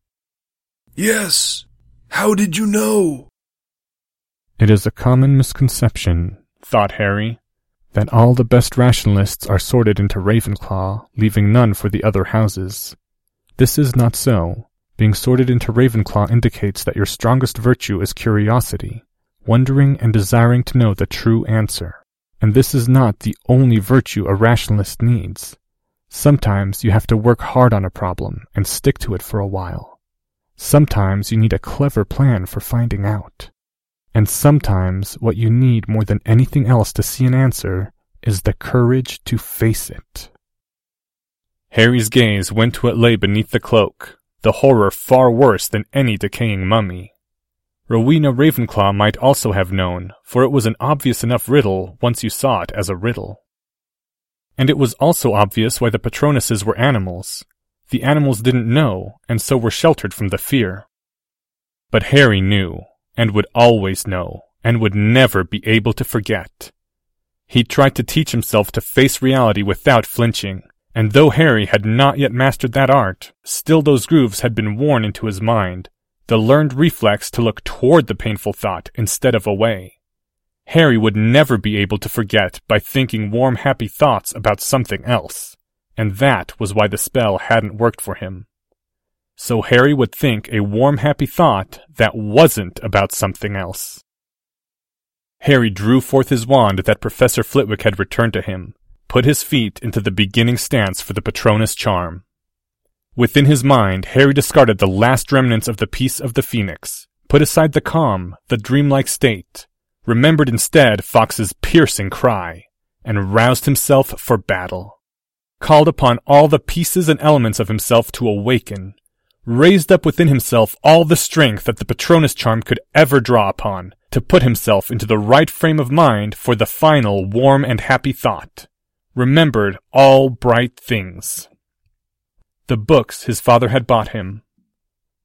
Yes. 0.95 1.65
How 2.09 2.33
did 2.33 2.57
you 2.57 2.65
know? 2.65 3.29
It 4.59 4.69
is 4.69 4.85
a 4.85 4.91
common 4.91 5.37
misconception, 5.37 6.37
thought 6.61 6.93
Harry, 6.93 7.39
that 7.93 8.11
all 8.11 8.33
the 8.33 8.43
best 8.43 8.77
rationalists 8.77 9.47
are 9.47 9.59
sorted 9.59 9.99
into 9.99 10.19
Ravenclaw, 10.19 11.05
leaving 11.15 11.51
none 11.51 11.73
for 11.73 11.89
the 11.89 12.03
other 12.03 12.25
houses. 12.25 12.95
This 13.57 13.77
is 13.77 13.95
not 13.95 14.15
so. 14.15 14.68
Being 14.99 15.13
sorted 15.13 15.49
into 15.49 15.71
Ravenclaw 15.71 16.29
indicates 16.29 16.83
that 16.83 16.97
your 16.97 17.05
strongest 17.05 17.57
virtue 17.57 18.01
is 18.01 18.11
curiosity, 18.11 19.05
wondering 19.45 19.97
and 20.01 20.11
desiring 20.11 20.61
to 20.65 20.77
know 20.77 20.93
the 20.93 21.05
true 21.05 21.45
answer. 21.45 22.03
And 22.41 22.53
this 22.53 22.75
is 22.75 22.89
not 22.89 23.19
the 23.19 23.33
only 23.47 23.77
virtue 23.77 24.25
a 24.25 24.35
rationalist 24.35 25.01
needs. 25.01 25.55
Sometimes 26.09 26.83
you 26.83 26.91
have 26.91 27.07
to 27.07 27.15
work 27.15 27.39
hard 27.39 27.73
on 27.73 27.85
a 27.85 27.89
problem 27.89 28.43
and 28.53 28.67
stick 28.67 28.99
to 28.99 29.15
it 29.15 29.21
for 29.23 29.39
a 29.39 29.47
while. 29.47 30.01
Sometimes 30.57 31.31
you 31.31 31.37
need 31.37 31.53
a 31.53 31.59
clever 31.59 32.03
plan 32.03 32.45
for 32.45 32.59
finding 32.59 33.05
out. 33.05 33.51
And 34.13 34.27
sometimes 34.27 35.13
what 35.13 35.37
you 35.37 35.49
need 35.49 35.87
more 35.87 36.03
than 36.03 36.19
anything 36.25 36.67
else 36.67 36.91
to 36.91 37.03
see 37.03 37.23
an 37.23 37.33
answer 37.33 37.93
is 38.21 38.41
the 38.41 38.51
courage 38.51 39.23
to 39.23 39.37
face 39.37 39.89
it. 39.89 40.29
Harry's 41.69 42.09
gaze 42.09 42.51
went 42.51 42.73
to 42.73 42.87
what 42.87 42.97
lay 42.97 43.15
beneath 43.15 43.51
the 43.51 43.61
cloak, 43.61 44.19
the 44.41 44.53
horror 44.53 44.91
far 44.91 45.31
worse 45.31 45.67
than 45.67 45.85
any 45.93 46.17
decaying 46.17 46.67
mummy. 46.67 47.13
Rowena 47.87 48.31
Ravenclaw 48.31 48.95
might 48.95 49.17
also 49.17 49.51
have 49.51 49.71
known, 49.71 50.13
for 50.23 50.43
it 50.43 50.51
was 50.51 50.65
an 50.65 50.75
obvious 50.79 51.23
enough 51.23 51.49
riddle 51.49 51.97
once 52.01 52.23
you 52.23 52.29
saw 52.29 52.61
it 52.61 52.71
as 52.73 52.87
a 52.87 52.95
riddle. 52.95 53.41
And 54.57 54.69
it 54.69 54.77
was 54.77 54.93
also 54.95 55.33
obvious 55.33 55.81
why 55.81 55.89
the 55.89 55.97
Patronuses 55.97 56.63
were 56.63 56.77
animals. 56.77 57.43
The 57.89 58.03
animals 58.03 58.41
didn't 58.41 58.71
know, 58.71 59.15
and 59.27 59.41
so 59.41 59.57
were 59.57 59.71
sheltered 59.71 60.13
from 60.13 60.27
the 60.27 60.37
fear. 60.37 60.85
But 61.89 62.03
Harry 62.03 62.41
knew, 62.41 62.81
and 63.17 63.31
would 63.31 63.47
always 63.55 64.05
know, 64.05 64.41
and 64.63 64.79
would 64.79 64.93
never 64.93 65.43
be 65.43 65.65
able 65.67 65.93
to 65.93 66.03
forget. 66.03 66.71
He 67.47 67.63
tried 67.63 67.95
to 67.95 68.03
teach 68.03 68.31
himself 68.31 68.71
to 68.73 68.81
face 68.81 69.23
reality 69.23 69.63
without 69.63 70.05
flinching, 70.05 70.61
and 70.95 71.11
though 71.11 71.29
Harry 71.29 71.65
had 71.65 71.85
not 71.85 72.17
yet 72.17 72.31
mastered 72.31 72.73
that 72.73 72.89
art, 72.89 73.33
still 73.43 73.81
those 73.81 74.05
grooves 74.05 74.41
had 74.41 74.55
been 74.55 74.75
worn 74.75 75.05
into 75.05 75.25
his 75.25 75.41
mind, 75.41 75.89
the 76.27 76.37
learned 76.37 76.73
reflex 76.73 77.31
to 77.31 77.41
look 77.41 77.63
toward 77.63 78.07
the 78.07 78.15
painful 78.15 78.53
thought 78.53 78.89
instead 78.95 79.35
of 79.35 79.47
away. 79.47 79.99
Harry 80.67 80.97
would 80.97 81.15
never 81.15 81.57
be 81.57 81.77
able 81.77 81.97
to 81.97 82.09
forget 82.09 82.61
by 82.67 82.79
thinking 82.79 83.31
warm, 83.31 83.55
happy 83.55 83.87
thoughts 83.87 84.33
about 84.35 84.61
something 84.61 85.03
else, 85.05 85.57
and 85.97 86.17
that 86.17 86.59
was 86.59 86.73
why 86.73 86.87
the 86.87 86.97
spell 86.97 87.39
hadn't 87.39 87.77
worked 87.77 88.01
for 88.01 88.15
him 88.15 88.45
so 89.41 89.61
Harry 89.61 89.93
would 89.93 90.13
think 90.13 90.49
a 90.51 90.59
warm, 90.59 90.97
happy 90.97 91.25
thought 91.25 91.79
that 91.95 92.13
wasn't 92.13 92.77
about 92.83 93.13
something 93.13 93.55
else. 93.55 94.03
Harry 95.39 95.69
drew 95.69 96.01
forth 96.01 96.27
his 96.27 96.45
wand 96.45 96.79
that 96.79 96.99
Professor 96.99 97.41
Flitwick 97.41 97.83
had 97.83 97.97
returned 97.97 98.33
to 98.33 98.41
him, 98.41 98.75
put 99.09 99.25
his 99.25 99.43
feet 99.43 99.79
into 99.81 99.99
the 99.99 100.11
beginning 100.11 100.55
stance 100.55 101.01
for 101.01 101.11
the 101.11 101.21
Patronus 101.21 101.75
charm. 101.75 102.23
Within 103.15 103.45
his 103.45 103.63
mind, 103.63 104.05
Harry 104.05 104.33
discarded 104.33 104.77
the 104.77 104.87
last 104.87 105.31
remnants 105.33 105.67
of 105.67 105.77
the 105.77 105.87
Peace 105.87 106.21
of 106.21 106.35
the 106.35 106.41
Phoenix, 106.43 107.07
put 107.27 107.41
aside 107.41 107.73
the 107.73 107.81
calm, 107.81 108.35
the 108.47 108.55
dreamlike 108.55 109.09
state, 109.09 109.67
remembered 110.05 110.47
instead 110.47 111.03
Fawkes's 111.03 111.51
piercing 111.53 112.09
cry, 112.09 112.63
and 113.03 113.33
roused 113.33 113.65
himself 113.65 114.17
for 114.17 114.37
battle. 114.37 115.01
called 115.59 115.87
upon 115.89 116.19
all 116.25 116.47
the 116.47 116.59
pieces 116.59 117.09
and 117.09 117.19
elements 117.21 117.59
of 117.59 117.67
himself 117.67 118.11
to 118.13 118.27
awaken, 118.27 118.93
raised 119.45 119.91
up 119.91 120.05
within 120.05 120.27
himself 120.27 120.75
all 120.83 121.03
the 121.03 121.15
strength 121.15 121.65
that 121.65 121.77
the 121.77 121.85
Patronus 121.85 122.33
charm 122.33 122.61
could 122.61 122.79
ever 122.95 123.19
draw 123.19 123.49
upon, 123.49 123.93
to 124.11 124.21
put 124.21 124.43
himself 124.43 124.89
into 124.89 125.05
the 125.05 125.17
right 125.17 125.49
frame 125.49 125.79
of 125.79 125.91
mind 125.91 126.35
for 126.35 126.55
the 126.55 126.65
final 126.65 127.25
warm 127.25 127.65
and 127.65 127.81
happy 127.81 128.13
thought. 128.13 128.67
Remembered 129.15 129.77
all 129.91 130.29
bright 130.29 130.79
things. 130.79 131.49
The 132.67 132.77
books 132.77 133.23
his 133.23 133.41
father 133.41 133.69
had 133.69 133.87
bought 133.87 134.09
him. 134.09 134.43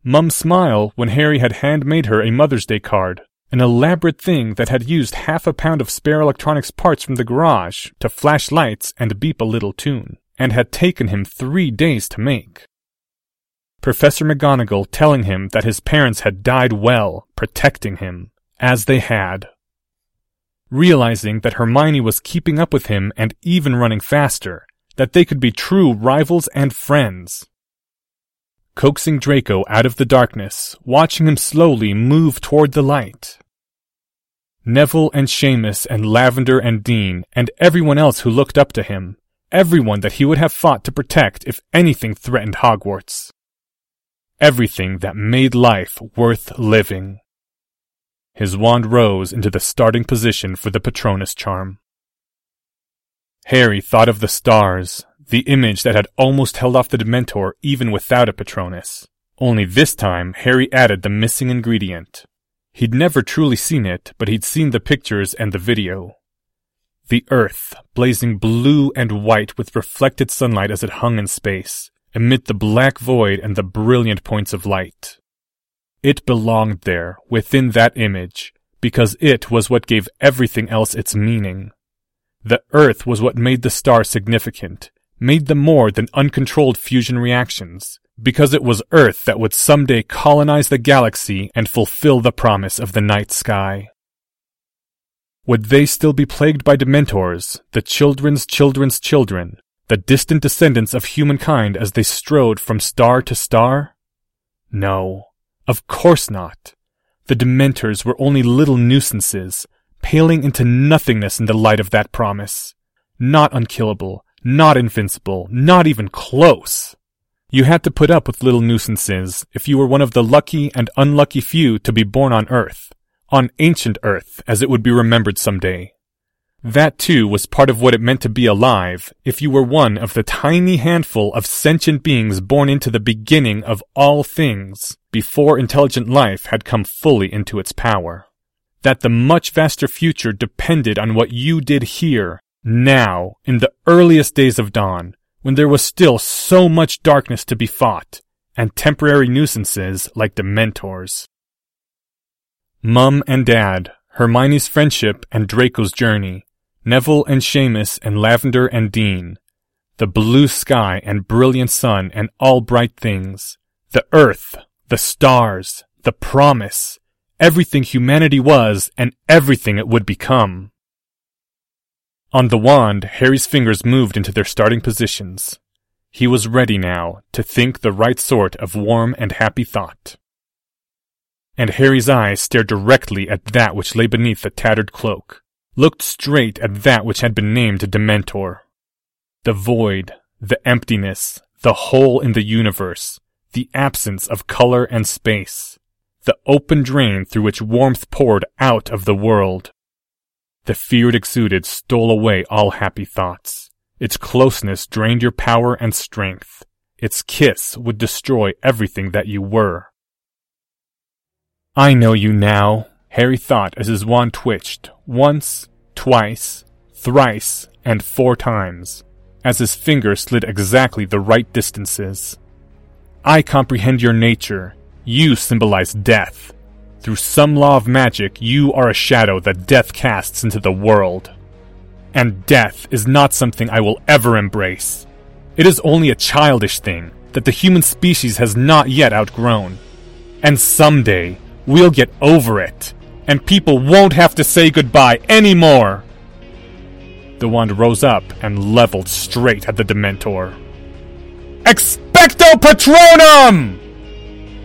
Mum's 0.03 0.35
smile 0.35 0.93
when 0.97 1.09
Harry 1.09 1.39
had 1.39 1.53
handmade 1.53 2.07
her 2.07 2.23
a 2.23 2.31
Mother's 2.31 2.67
Day 2.67 2.81
card, 2.81 3.23
an 3.53 3.61
elaborate 3.61 4.21
thing 4.21 4.55
that 4.55 4.69
had 4.69 4.89
used 4.89 5.15
half 5.15 5.47
a 5.47 5.53
pound 5.53 5.81
of 5.81 5.91
spare 5.91 6.21
electronics 6.21 6.71
parts 6.71 7.05
from 7.05 7.15
the 7.15 7.25
garage 7.25 7.91
to 8.01 8.09
flash 8.09 8.51
lights 8.51 8.93
and 8.99 9.21
beep 9.21 9.41
a 9.41 9.45
little 9.45 9.73
tune, 9.73 10.19
and 10.39 10.53
had 10.53 10.73
taken 10.73 11.09
him 11.09 11.25
three 11.25 11.71
days 11.71 12.09
to 12.09 12.21
make. 12.21 12.67
Professor 13.81 14.25
McGonagall 14.25 14.87
telling 14.91 15.25
him 15.25 15.49
that 15.49 15.65
his 15.65 15.81
parents 15.81 16.21
had 16.21 16.43
died 16.43 16.73
well, 16.73 17.29
protecting 17.37 17.99
him, 17.99 18.31
as 18.59 18.87
they 18.87 18.99
had. 18.99 19.49
Realizing 20.75 21.41
that 21.41 21.53
Hermione 21.53 22.01
was 22.01 22.19
keeping 22.19 22.59
up 22.59 22.73
with 22.73 22.87
him 22.87 23.13
and 23.17 23.33
even 23.43 23.77
running 23.77 24.01
faster, 24.01 24.67
that 24.97 25.13
they 25.13 25.25
could 25.25 25.39
be 25.39 25.53
true 25.53 25.93
rivals 25.93 26.49
and 26.49 26.75
friends. 26.75 27.47
Coaxing 28.75 29.21
Draco 29.21 29.65
out 29.69 29.87
of 29.87 29.95
the 29.95 30.05
darkness, 30.05 30.75
watching 30.85 31.29
him 31.29 31.37
slowly 31.37 31.95
move 31.95 32.41
toward 32.41 32.73
the 32.73 32.83
light. 32.83 33.39
Neville 34.65 35.13
and 35.15 35.29
Seamus 35.29 35.87
and 35.89 36.05
Lavender 36.05 36.59
and 36.59 36.83
Dean 36.83 37.23
and 37.35 37.53
everyone 37.59 37.99
else 37.99 38.21
who 38.21 38.31
looked 38.31 38.59
up 38.59 38.73
to 38.73 38.83
him, 38.83 39.17
everyone 39.53 40.01
that 40.01 40.15
he 40.15 40.25
would 40.25 40.39
have 40.39 40.53
fought 40.53 40.83
to 40.85 40.91
protect 40.91 41.45
if 41.47 41.61
anything 41.73 42.17
threatened 42.17 42.57
Hogwarts 42.57 43.31
everything 44.41 44.99
that 44.99 45.17
made 45.17 45.55
life 45.55 45.99
worth 46.17 46.59
living. 46.59 47.21
His 48.35 48.57
wand 48.57 48.93
rose 48.93 49.33
into 49.33 49.49
the 49.49 49.61
starting 49.61 50.05
position 50.05 50.57
for 50.57 50.71
the 50.71 50.81
Patronus 50.81 51.35
charm. 51.35 51.79
Harry 53.47 53.81
thought 53.81 54.09
of 54.09 54.21
the 54.21 54.29
stars, 54.29 55.05
the 55.29 55.41
image 55.41 55.83
that 55.85 55.95
had 55.95 56.09
almost 56.17 56.57
held 56.57 56.75
off 56.75 56.89
the 56.89 56.99
Dementor 56.99 57.53
even 57.63 57.93
without 57.93 58.29
a 58.29 58.33
Patronus. 58.33 59.07
Only 59.39 59.65
this 59.65 59.95
time, 59.95 60.33
Harry 60.35 60.73
added 60.73 61.03
the 61.03 61.09
missing 61.09 61.51
ingredient. 61.51 62.25
He'd 62.73 62.95
never 62.95 63.23
truly 63.23 63.57
seen 63.57 63.87
it, 63.87 64.13
but 64.19 64.29
he'd 64.29 64.45
seen 64.45 64.71
the 64.71 64.81
pictures 64.81 65.35
and 65.35 65.53
the 65.53 65.59
video. 65.59 66.17
The 67.09 67.25
Earth, 67.31 67.75
blazing 67.95 68.39
blue 68.39 68.91
and 68.97 69.23
white 69.23 69.57
with 69.57 69.77
reflected 69.77 70.31
sunlight 70.31 70.71
as 70.71 70.83
it 70.83 70.91
hung 70.91 71.19
in 71.19 71.27
space, 71.27 71.91
amid 72.15 72.47
the 72.47 72.55
black 72.55 72.99
void 72.99 73.39
and 73.39 73.55
the 73.55 73.63
brilliant 73.63 74.25
points 74.25 74.53
of 74.53 74.67
light. 74.67 75.19
It 76.05 76.27
belonged 76.27 76.83
there, 76.83 77.17
within 77.31 77.71
that 77.71 77.97
image, 77.97 78.53
because 78.83 79.17
it 79.21 79.51
was 79.51 79.71
what 79.71 79.87
gave 79.87 80.07
everything 80.21 80.69
else 80.69 80.95
its 80.95 81.15
meaning. 81.15 81.71
The 82.45 82.61
Earth 82.75 83.07
was 83.07 83.23
what 83.23 83.39
made 83.39 83.63
the 83.63 83.71
star 83.71 84.05
significant, 84.05 84.91
made 85.19 85.47
them 85.47 85.61
more 85.61 85.91
than 85.91 86.09
uncontrolled 86.13 86.77
fusion 86.77 87.19
reactions, 87.19 88.01
because 88.23 88.53
it 88.53 88.63
was 88.63 88.83
Earth 88.93 89.25
that 89.25 89.41
would 89.41 89.55
someday 89.55 90.03
colonize 90.03 90.69
the 90.69 90.77
galaxy 90.77 91.51
and 91.55 91.71
fulfill 91.71 92.21
the 92.21 92.33
promise 92.33 92.79
of 92.79 92.93
the 92.93 93.01
night 93.01 93.33
sky. 93.33 93.89
Would 95.47 95.67
they 95.67 95.87
still 95.87 96.13
be 96.13 96.27
plagued 96.27 96.65
by 96.65 96.77
Dementors, 96.77 97.61
the 97.73 97.81
children's 97.81 98.45
children's 98.45 99.01
children, 99.01 99.57
the 99.89 99.97
distant 99.97 100.43
descendants 100.43 100.93
of 100.93 101.07
humankind 101.07 101.79
as 101.79 101.93
they 101.93 102.03
strode 102.03 102.61
from 102.61 102.79
star 102.79 103.23
to 103.23 103.35
star? 103.35 103.97
No, 104.71 105.29
of 105.67 105.87
course 105.87 106.31
not. 106.31 106.75
The 107.27 107.37
Dementors 107.37 108.05
were 108.05 108.21
only 108.21 108.43
little 108.43 108.77
nuisances, 108.77 109.67
paling 110.03 110.45
into 110.45 110.65
nothingness 110.65 111.41
in 111.41 111.47
the 111.47 111.55
light 111.55 111.81
of 111.81 111.91
that 111.91 112.13
promise. 112.13 112.75
Not 113.19 113.55
unkillable, 113.55 114.25
not 114.43 114.77
invincible, 114.77 115.49
not 115.51 115.87
even 115.87 116.09
close. 116.09 116.95
You 117.51 117.65
had 117.65 117.83
to 117.85 117.91
put 117.91 118.11
up 118.11 118.27
with 118.27 118.43
little 118.43 118.61
nuisances 118.61 119.47
if 119.55 119.67
you 119.67 119.79
were 119.79 119.87
one 119.87 120.03
of 120.03 120.11
the 120.11 120.23
lucky 120.23 120.71
and 120.75 120.91
unlucky 120.97 121.41
few 121.41 121.79
to 121.79 121.93
be 121.93 122.03
born 122.03 122.33
on 122.33 122.49
Earth, 122.49 122.93
on 123.31 123.51
ancient 123.59 123.97
Earth 124.03 124.43
as 124.47 124.61
it 124.61 124.69
would 124.69 124.83
be 124.83 124.91
remembered 124.91 125.39
someday. 125.39 125.94
That 126.65 126.97
too 126.97 127.29
was 127.29 127.45
part 127.45 127.69
of 127.69 127.83
what 127.83 127.93
it 127.93 128.01
meant 128.01 128.23
to 128.23 128.31
be 128.31 128.47
alive 128.47 129.13
if 129.23 129.43
you 129.43 129.51
were 129.51 129.63
one 129.63 129.99
of 129.99 130.15
the 130.15 130.23
tiny 130.23 130.79
handful 130.79 131.31
of 131.35 131.45
sentient 131.45 132.03
beings 132.03 132.41
born 132.41 132.71
into 132.71 132.91
the 132.91 132.99
beginning 132.99 133.63
of 133.65 133.85
all 133.95 134.25
things 134.25 134.97
before 135.13 135.59
intelligent 135.59 136.09
life 136.09 136.47
had 136.47 136.65
come 136.65 136.83
fully 136.83 137.31
into 137.31 137.59
its 137.59 137.73
power. 137.73 138.25
That 138.81 139.01
the 139.01 139.11
much 139.11 139.51
vaster 139.51 139.87
future 139.87 140.33
depended 140.33 140.99
on 140.99 141.15
what 141.15 141.33
you 141.33 141.61
did 141.61 141.83
here, 141.83 142.41
now, 142.65 143.35
in 143.45 143.59
the 143.59 143.73
earliest 143.87 144.35
days 144.35 144.59
of 144.59 144.73
dawn, 144.73 145.17
when 145.43 145.57
there 145.57 145.69
was 145.69 145.85
still 145.85 146.19
so 146.19 146.67
much 146.67 147.03
darkness 147.03 147.45
to 147.45 147.57
be 147.57 147.67
fought, 147.67 148.23
and 148.57 148.75
temporary 148.75 149.29
nuisances 149.29 150.09
like 150.15 150.35
Dementors. 150.35 151.27
Mum 152.83 153.23
and 153.27 153.45
Dad, 153.45 153.93
Hermione's 154.13 154.67
friendship 154.67 155.27
and 155.31 155.47
Draco's 155.47 155.93
journey, 155.93 156.47
Neville 156.85 157.25
and 157.25 157.41
Seamus 157.41 157.99
and 158.03 158.21
Lavender 158.21 158.67
and 158.67 158.93
Dean, 158.93 159.39
the 159.97 160.07
blue 160.07 160.49
sky 160.49 161.01
and 161.05 161.27
brilliant 161.27 161.71
sun 161.71 162.11
and 162.13 162.29
all 162.39 162.61
bright 162.61 162.95
things, 162.97 163.57
the 163.93 164.05
earth, 164.13 164.55
the 164.89 164.99
stars, 164.99 165.85
the 166.03 166.13
promise, 166.13 166.99
everything 167.41 167.85
humanity 167.85 168.39
was 168.39 168.91
and 168.99 169.15
everything 169.29 169.79
it 169.79 169.89
would 169.89 170.05
become. 170.05 170.73
On 172.33 172.49
the 172.49 172.59
wand, 172.59 173.05
Harry's 173.05 173.47
fingers 173.47 173.85
moved 173.85 174.17
into 174.17 174.33
their 174.33 174.45
starting 174.45 174.81
positions. 174.81 175.59
He 176.11 176.27
was 176.27 176.49
ready 176.49 176.77
now 176.77 177.21
to 177.33 177.43
think 177.43 177.81
the 177.81 177.93
right 177.93 178.21
sort 178.21 178.57
of 178.57 178.75
warm 178.75 179.15
and 179.19 179.33
happy 179.33 179.65
thought. 179.65 180.17
And 181.57 181.71
Harry's 181.71 182.09
eyes 182.09 182.43
stared 182.43 182.67
directly 182.67 183.29
at 183.29 183.45
that 183.47 183.75
which 183.75 183.95
lay 183.95 184.07
beneath 184.07 184.43
the 184.43 184.51
tattered 184.51 184.93
cloak 184.93 185.44
looked 185.77 186.03
straight 186.03 186.59
at 186.61 186.83
that 186.83 187.05
which 187.05 187.21
had 187.21 187.35
been 187.35 187.53
named 187.53 187.81
Dementor. 187.81 188.61
The 189.45 189.53
void, 189.53 190.15
the 190.41 190.67
emptiness, 190.67 191.41
the 191.63 191.75
hole 191.75 192.21
in 192.21 192.33
the 192.33 192.45
universe, 192.45 193.21
the 193.53 193.69
absence 193.75 194.27
of 194.27 194.47
color 194.47 194.85
and 194.85 195.07
space, 195.07 195.79
the 196.25 196.37
open 196.47 196.83
drain 196.83 197.25
through 197.25 197.43
which 197.43 197.63
warmth 197.63 198.11
poured 198.11 198.45
out 198.59 198.91
of 198.91 199.05
the 199.05 199.15
world. 199.15 199.73
The 200.65 200.75
fear 200.75 201.11
it 201.11 201.15
exuded 201.15 201.67
stole 201.67 202.11
away 202.11 202.45
all 202.51 202.73
happy 202.73 203.05
thoughts. 203.05 203.71
Its 203.99 204.17
closeness 204.17 204.87
drained 204.87 205.23
your 205.23 205.33
power 205.33 205.75
and 205.75 205.95
strength. 205.95 206.65
Its 206.99 207.23
kiss 207.23 207.77
would 207.77 207.99
destroy 207.99 208.53
everything 208.63 209.11
that 209.11 209.27
you 209.27 209.43
were. 209.43 209.89
I 211.77 211.93
know 211.93 212.13
you 212.13 212.33
now, 212.33 212.87
Harry 213.15 213.37
thought 213.37 213.73
as 213.77 213.87
his 213.87 214.05
wand 214.05 214.33
twitched, 214.33 214.91
once, 215.07 215.69
twice, 215.95 216.65
thrice, 216.95 217.69
and 217.85 218.03
four 218.03 218.35
times, 218.35 219.05
as 219.45 219.59
his 219.59 219.73
finger 219.73 220.17
slid 220.17 220.43
exactly 220.43 221.05
the 221.05 221.21
right 221.21 221.53
distances. 221.53 222.37
I 223.25 223.41
comprehend 223.41 224.03
your 224.03 224.13
nature. 224.13 224.75
You 225.05 225.37
symbolize 225.37 225.93
death. 225.93 226.53
Through 227.03 227.15
some 227.15 227.55
law 227.55 227.77
of 227.77 227.87
magic, 227.87 228.43
you 228.43 228.73
are 228.73 228.91
a 228.91 228.95
shadow 228.95 229.39
that 229.39 229.65
death 229.65 229.93
casts 229.93 230.43
into 230.43 230.59
the 230.59 230.73
world. 230.73 231.31
And 232.15 232.45
death 232.47 232.89
is 232.91 233.07
not 233.07 233.33
something 233.33 233.71
I 233.71 233.79
will 233.79 234.03
ever 234.09 234.37
embrace. 234.37 235.07
It 235.57 235.69
is 235.69 235.81
only 235.85 236.11
a 236.11 236.17
childish 236.17 236.81
thing 236.81 237.13
that 237.31 237.45
the 237.45 237.53
human 237.53 237.83
species 237.83 238.39
has 238.39 238.57
not 238.57 238.91
yet 238.91 239.13
outgrown. 239.13 239.79
And 240.43 240.59
someday, 240.59 241.39
we'll 241.65 241.93
get 241.93 242.13
over 242.21 242.61
it 242.61 242.93
and 243.27 243.45
people 243.45 243.79
won't 243.79 244.13
have 244.13 244.35
to 244.35 244.45
say 244.45 244.71
goodbye 244.71 245.21
anymore. 245.29 246.05
The 247.39 247.49
wand 247.49 247.79
rose 247.79 248.05
up 248.05 248.25
and 248.43 248.75
leveled 248.75 249.09
straight 249.09 249.69
at 249.69 249.77
the 249.77 249.85
Dementor. 249.85 250.55
Expecto 251.63 252.53
Patronum! 252.61 253.81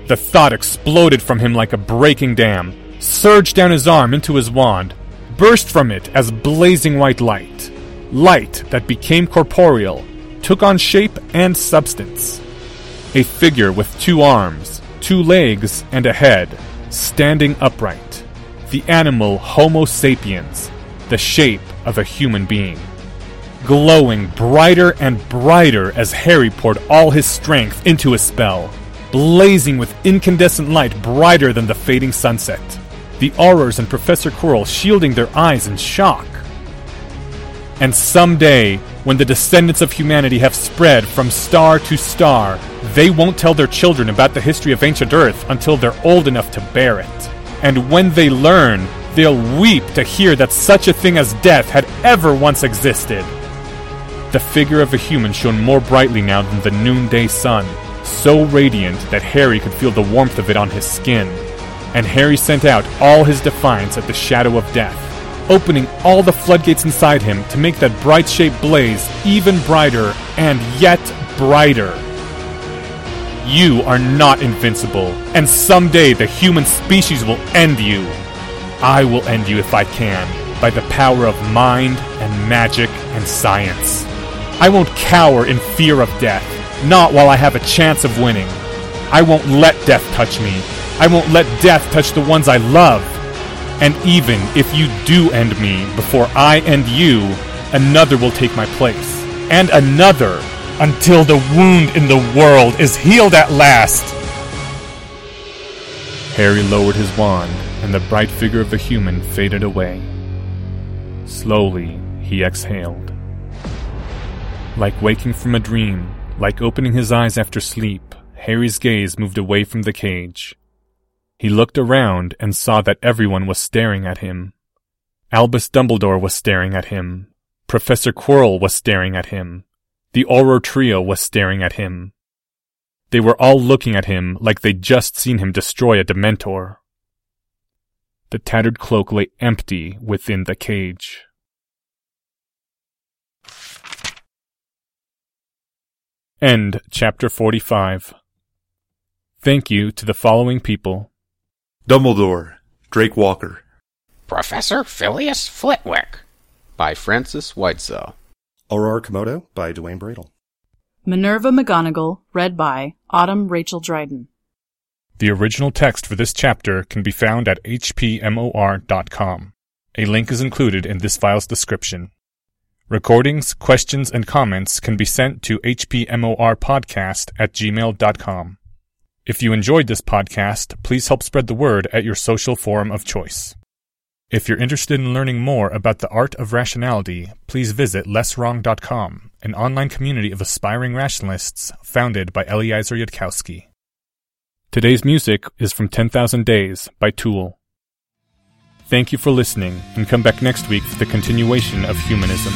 The 0.08 0.18
thought 0.18 0.54
exploded 0.54 1.22
from 1.22 1.40
him 1.40 1.54
like 1.54 1.74
a 1.74 1.78
breaking 1.78 2.36
dam, 2.36 2.74
surged 3.00 3.56
down 3.56 3.72
his 3.72 3.88
arm 3.88 4.14
into 4.14 4.36
his 4.36 4.52
wand, 4.52 4.94
burst 5.38 5.70
from 5.70 5.92
it 5.92 6.10
as 6.16 6.32
blazing 6.32 6.98
white 6.98 7.22
light. 7.22 7.72
Light 8.12 8.64
that 8.72 8.88
became 8.88 9.28
corporeal, 9.28 10.04
took 10.42 10.64
on 10.64 10.78
shape 10.78 11.18
and 11.34 11.56
substance. 11.56 12.40
A 13.14 13.24
figure 13.24 13.72
with 13.72 14.00
two 14.00 14.22
arms, 14.22 14.82
two 15.00 15.22
legs, 15.22 15.84
and 15.92 16.06
a 16.06 16.14
head, 16.14 16.50
standing 16.90 17.56
upright 17.62 18.09
the 18.72 18.84
animal 18.88 19.38
Homo 19.38 19.86
sapiens, 19.86 20.70
the 21.10 21.18
shape 21.18 21.62
of 21.86 21.98
a 21.98 22.04
human 22.04 22.46
being. 22.46 22.78
glowing 23.66 24.28
brighter 24.36 24.96
and 25.00 25.28
brighter 25.30 25.92
as 25.98 26.12
Harry 26.14 26.50
poured 26.50 26.78
all 26.90 27.12
his 27.12 27.26
strength 27.26 27.86
into 27.86 28.14
his 28.14 28.22
spell, 28.22 28.72
blazing 29.12 29.78
with 29.78 29.94
incandescent 30.06 30.70
light 30.70 31.00
brighter 31.02 31.52
than 31.54 31.68
the 31.68 31.76
fading 31.76 32.12
sunset. 32.12 32.80
The 33.20 33.32
Aurors 33.32 33.80
and 33.80 33.90
Professor 33.90 34.32
Quirrell 34.32 34.66
shielding 34.66 35.14
their 35.14 35.30
eyes 35.38 35.68
in 35.68 35.76
shock. 35.78 36.26
And 37.82 37.94
someday, 37.94 38.78
when 39.04 39.18
the 39.18 39.26
descendants 39.26 39.82
of 39.82 39.92
humanity 39.92 40.40
have 40.40 40.56
spread 40.56 41.06
from 41.08 41.30
star 41.30 41.80
to 41.80 41.98
star, 41.98 42.58
they 42.94 43.10
won't 43.10 43.38
tell 43.38 43.54
their 43.54 43.68
children 43.68 44.10
about 44.10 44.34
the 44.34 44.42
history 44.42 44.72
of 44.72 44.84
ancient 44.84 45.14
Earth 45.14 45.50
until 45.50 45.78
they're 45.78 46.00
old 46.06 46.28
enough 46.28 46.52
to 46.52 46.62
bear 46.74 47.00
it. 47.00 47.30
And 47.62 47.92
when 47.92 48.12
they 48.12 48.30
learn, 48.30 48.88
they'll 49.16 49.60
weep 49.60 49.86
to 49.94 50.04
hear 50.04 50.36
that 50.36 50.52
such 50.52 50.88
a 50.88 50.94
thing 50.94 51.18
as 51.18 51.34
death 51.36 51.70
had 51.70 51.86
ever 52.04 52.34
once 52.34 52.64
existed. 52.64 53.26
The 54.32 54.40
figure 54.40 54.82
of 54.82 54.94
a 54.94 54.98
human 54.98 55.34
shone 55.34 55.62
more 55.62 55.82
brightly 55.82 56.22
now 56.22 56.44
than 56.44 56.62
the 56.62 56.84
noonday 56.84 57.28
sun, 57.28 57.66
so 58.06 58.46
radiant 58.46 59.00
that 59.12 59.24
Harry 59.24 59.60
could 59.60 59.74
feel 59.74 59.92
the 59.92 60.02
warmth 60.02 60.38
of 60.38 60.50
it 60.50 60.58
on 60.58 60.70
his 60.70 60.86
skin. 60.86 61.28
And 61.96 62.06
Harry 62.06 62.38
sent 62.38 62.66
out 62.66 62.86
all 63.02 63.24
his 63.24 63.42
defiance 63.42 63.98
at 63.98 64.06
the 64.06 64.14
shadow 64.14 64.58
of 64.58 64.72
death, 64.74 64.98
opening 65.50 65.88
all 66.04 66.22
the 66.22 66.32
floodgates 66.32 66.86
inside 66.86 67.22
him 67.22 67.44
to 67.46 67.58
make 67.58 67.78
that 67.78 68.00
bright 68.02 68.30
shape 68.30 68.54
blaze 68.62 69.10
even 69.26 69.60
brighter 69.64 70.14
and 70.38 70.62
yet 70.80 71.02
brighter. 71.38 71.92
You 73.50 73.82
are 73.82 73.98
not 73.98 74.44
invincible, 74.44 75.08
and 75.34 75.50
someday 75.50 76.14
the 76.14 76.28
human 76.28 76.66
species 76.66 77.26
will 77.26 77.40
end 77.56 77.80
you. 77.80 78.08
I 78.80 79.04
will 79.04 79.28
end 79.28 79.50
you 79.50 79.58
if 79.58 79.74
I 79.74 79.86
can, 79.86 80.28
by 80.62 80.70
the 80.70 80.84
power 80.84 81.26
of 81.26 81.52
mind 81.52 81.98
and 81.98 82.48
magic 82.48 82.92
and 82.92 83.28
science. 83.28 84.06
I 84.62 84.70
won't 84.70 84.88
cower 84.90 85.48
in 85.48 85.58
fear 85.58 86.00
of 86.00 86.10
death, 86.20 86.46
not 86.86 87.12
while 87.12 87.28
I 87.28 87.38
have 87.38 87.56
a 87.56 87.66
chance 87.66 88.04
of 88.04 88.20
winning. 88.20 88.48
I 89.12 89.24
won't 89.24 89.48
let 89.48 89.74
death 89.88 90.06
touch 90.14 90.40
me. 90.40 90.62
I 91.00 91.08
won't 91.08 91.32
let 91.32 91.48
death 91.60 91.84
touch 91.92 92.12
the 92.12 92.22
ones 92.22 92.48
I 92.48 92.58
love. 92.58 93.02
And 93.82 93.96
even 94.06 94.40
if 94.56 94.72
you 94.76 94.90
do 95.08 95.32
end 95.32 95.60
me 95.60 95.92
before 95.96 96.28
I 96.36 96.60
end 96.68 96.88
you, 96.88 97.22
another 97.74 98.16
will 98.16 98.30
take 98.30 98.56
my 98.56 98.68
place. 98.78 99.24
And 99.50 99.72
another, 99.72 100.40
until 100.80 101.24
the 101.24 101.38
wound 101.56 101.96
in 101.96 102.08
the 102.08 102.34
world 102.38 102.80
is 102.80 102.96
healed 102.96 103.34
at 103.34 103.52
last. 103.52 104.04
Harry 106.36 106.64
lowered 106.64 106.96
his 106.96 107.16
wand, 107.18 107.52
and 107.84 107.94
the 107.94 108.00
bright 108.02 108.30
figure 108.30 108.62
of 108.62 108.70
the 108.70 108.78
human 108.78 109.22
faded 109.22 109.62
away. 109.62 110.02
Slowly, 111.26 112.00
he 112.22 112.44
exhaled. 112.44 113.14
Like 114.78 115.02
waking 115.02 115.34
from 115.34 115.56
a 115.56 115.60
dream, 115.60 116.16
like 116.40 116.62
opening 116.62 116.94
his 116.94 117.12
eyes 117.12 117.38
after 117.38 117.60
sleep, 117.60 118.16
Harry's 118.36 118.80
gaze 118.80 119.20
moved 119.20 119.38
away 119.38 119.66
from 119.66 119.82
the 119.82 119.92
cage. 119.92 120.56
He 121.38 121.50
looked 121.50 121.78
around 121.78 122.36
and 122.40 122.56
saw 122.56 122.82
that 122.82 123.00
everyone 123.04 123.46
was 123.46 123.58
staring 123.58 124.06
at 124.06 124.20
him. 124.20 124.54
Albus 125.32 125.70
Dumbledore 125.70 126.20
was 126.20 126.34
staring 126.34 126.74
at 126.74 126.86
him. 126.86 127.28
Professor 127.68 128.14
Quirrell 128.14 128.60
was 128.60 128.74
staring 128.74 129.16
at 129.16 129.28
him. 129.28 129.66
The 130.14 130.26
Auror 130.26 130.62
trio 130.62 131.02
was 131.02 131.20
staring 131.20 131.62
at 131.62 131.74
him. 131.74 132.14
They 133.12 133.20
were 133.20 133.40
all 133.42 133.60
looking 133.60 133.96
at 133.96 134.06
him 134.06 134.38
like 134.40 134.62
they'd 134.62 134.82
just 134.82 135.18
seen 135.18 135.38
him 135.38 135.52
destroy 135.52 136.00
a 136.00 136.04
Dementor. 136.04 136.78
The 138.32 138.40
tattered 138.40 138.80
cloak 138.80 139.12
lay 139.12 139.28
empty 139.40 139.98
within 140.02 140.44
the 140.44 140.56
cage. 140.56 141.22
End 146.42 146.80
chapter 146.90 147.30
45. 147.30 148.14
Thank 149.42 149.70
you 149.70 149.92
to 149.92 150.06
the 150.06 150.14
following 150.14 150.60
people 150.60 151.12
Dumbledore, 151.88 152.58
Drake 152.92 153.18
Walker. 153.18 153.64
Professor 154.28 154.84
Filius 154.84 155.48
Flitwick. 155.48 156.20
by 156.78 156.94
Francis 156.94 157.54
Whitesell. 157.54 158.14
Auror 158.70 159.02
Komodo 159.02 159.46
by 159.56 159.74
Dwayne 159.74 160.00
Bradle. 160.00 160.30
Minerva 161.06 161.50
McGonagall, 161.50 162.20
read 162.34 162.56
by 162.56 162.94
Autumn 163.10 163.48
Rachel 163.48 163.80
Dryden. 163.80 164.28
The 165.18 165.32
original 165.32 165.72
text 165.72 166.06
for 166.06 166.16
this 166.16 166.34
chapter 166.34 166.84
can 166.84 167.04
be 167.04 167.12
found 167.12 167.48
at 167.48 167.64
hpmor.com. 167.64 169.54
A 169.98 170.06
link 170.06 170.32
is 170.32 170.40
included 170.40 170.86
in 170.86 171.00
this 171.00 171.18
file's 171.18 171.48
description. 171.48 172.12
Recordings, 172.88 173.54
questions, 173.54 174.10
and 174.10 174.26
comments 174.26 174.80
can 174.80 174.98
be 174.98 175.06
sent 175.06 175.42
to 175.44 175.60
hpmorpodcast 175.60 177.32
at 177.38 177.54
gmail.com. 177.54 178.58
If 179.26 179.44
you 179.44 179.54
enjoyed 179.54 179.88
this 179.88 180.02
podcast, 180.02 180.82
please 180.84 181.08
help 181.08 181.22
spread 181.22 181.48
the 181.48 181.54
word 181.54 181.88
at 181.92 182.04
your 182.04 182.16
social 182.16 182.56
forum 182.56 182.92
of 182.92 183.04
choice. 183.04 183.56
If 184.32 184.48
you're 184.48 184.60
interested 184.60 185.00
in 185.00 185.12
learning 185.12 185.40
more 185.40 185.70
about 185.70 186.00
the 186.00 186.10
art 186.10 186.36
of 186.36 186.54
rationality, 186.54 187.32
please 187.48 187.72
visit 187.72 188.06
lesswrong.com, 188.06 189.32
an 189.42 189.56
online 189.56 189.90
community 189.90 190.32
of 190.32 190.40
aspiring 190.40 190.94
rationalists 190.94 191.72
founded 191.84 192.32
by 192.32 192.44
Eliezer 192.44 192.96
Yudkowsky. 192.96 193.70
Today's 194.72 195.04
music 195.04 195.46
is 195.58 195.74
from 195.74 195.90
10,000 195.90 196.46
Days 196.46 196.90
by 197.00 197.10
Tool. 197.10 197.58
Thank 198.86 199.12
you 199.12 199.18
for 199.18 199.32
listening, 199.32 199.82
and 199.96 200.08
come 200.08 200.22
back 200.22 200.44
next 200.44 200.70
week 200.70 200.84
for 200.84 201.00
the 201.04 201.10
continuation 201.10 201.84
of 201.84 201.98
humanism. 201.98 202.54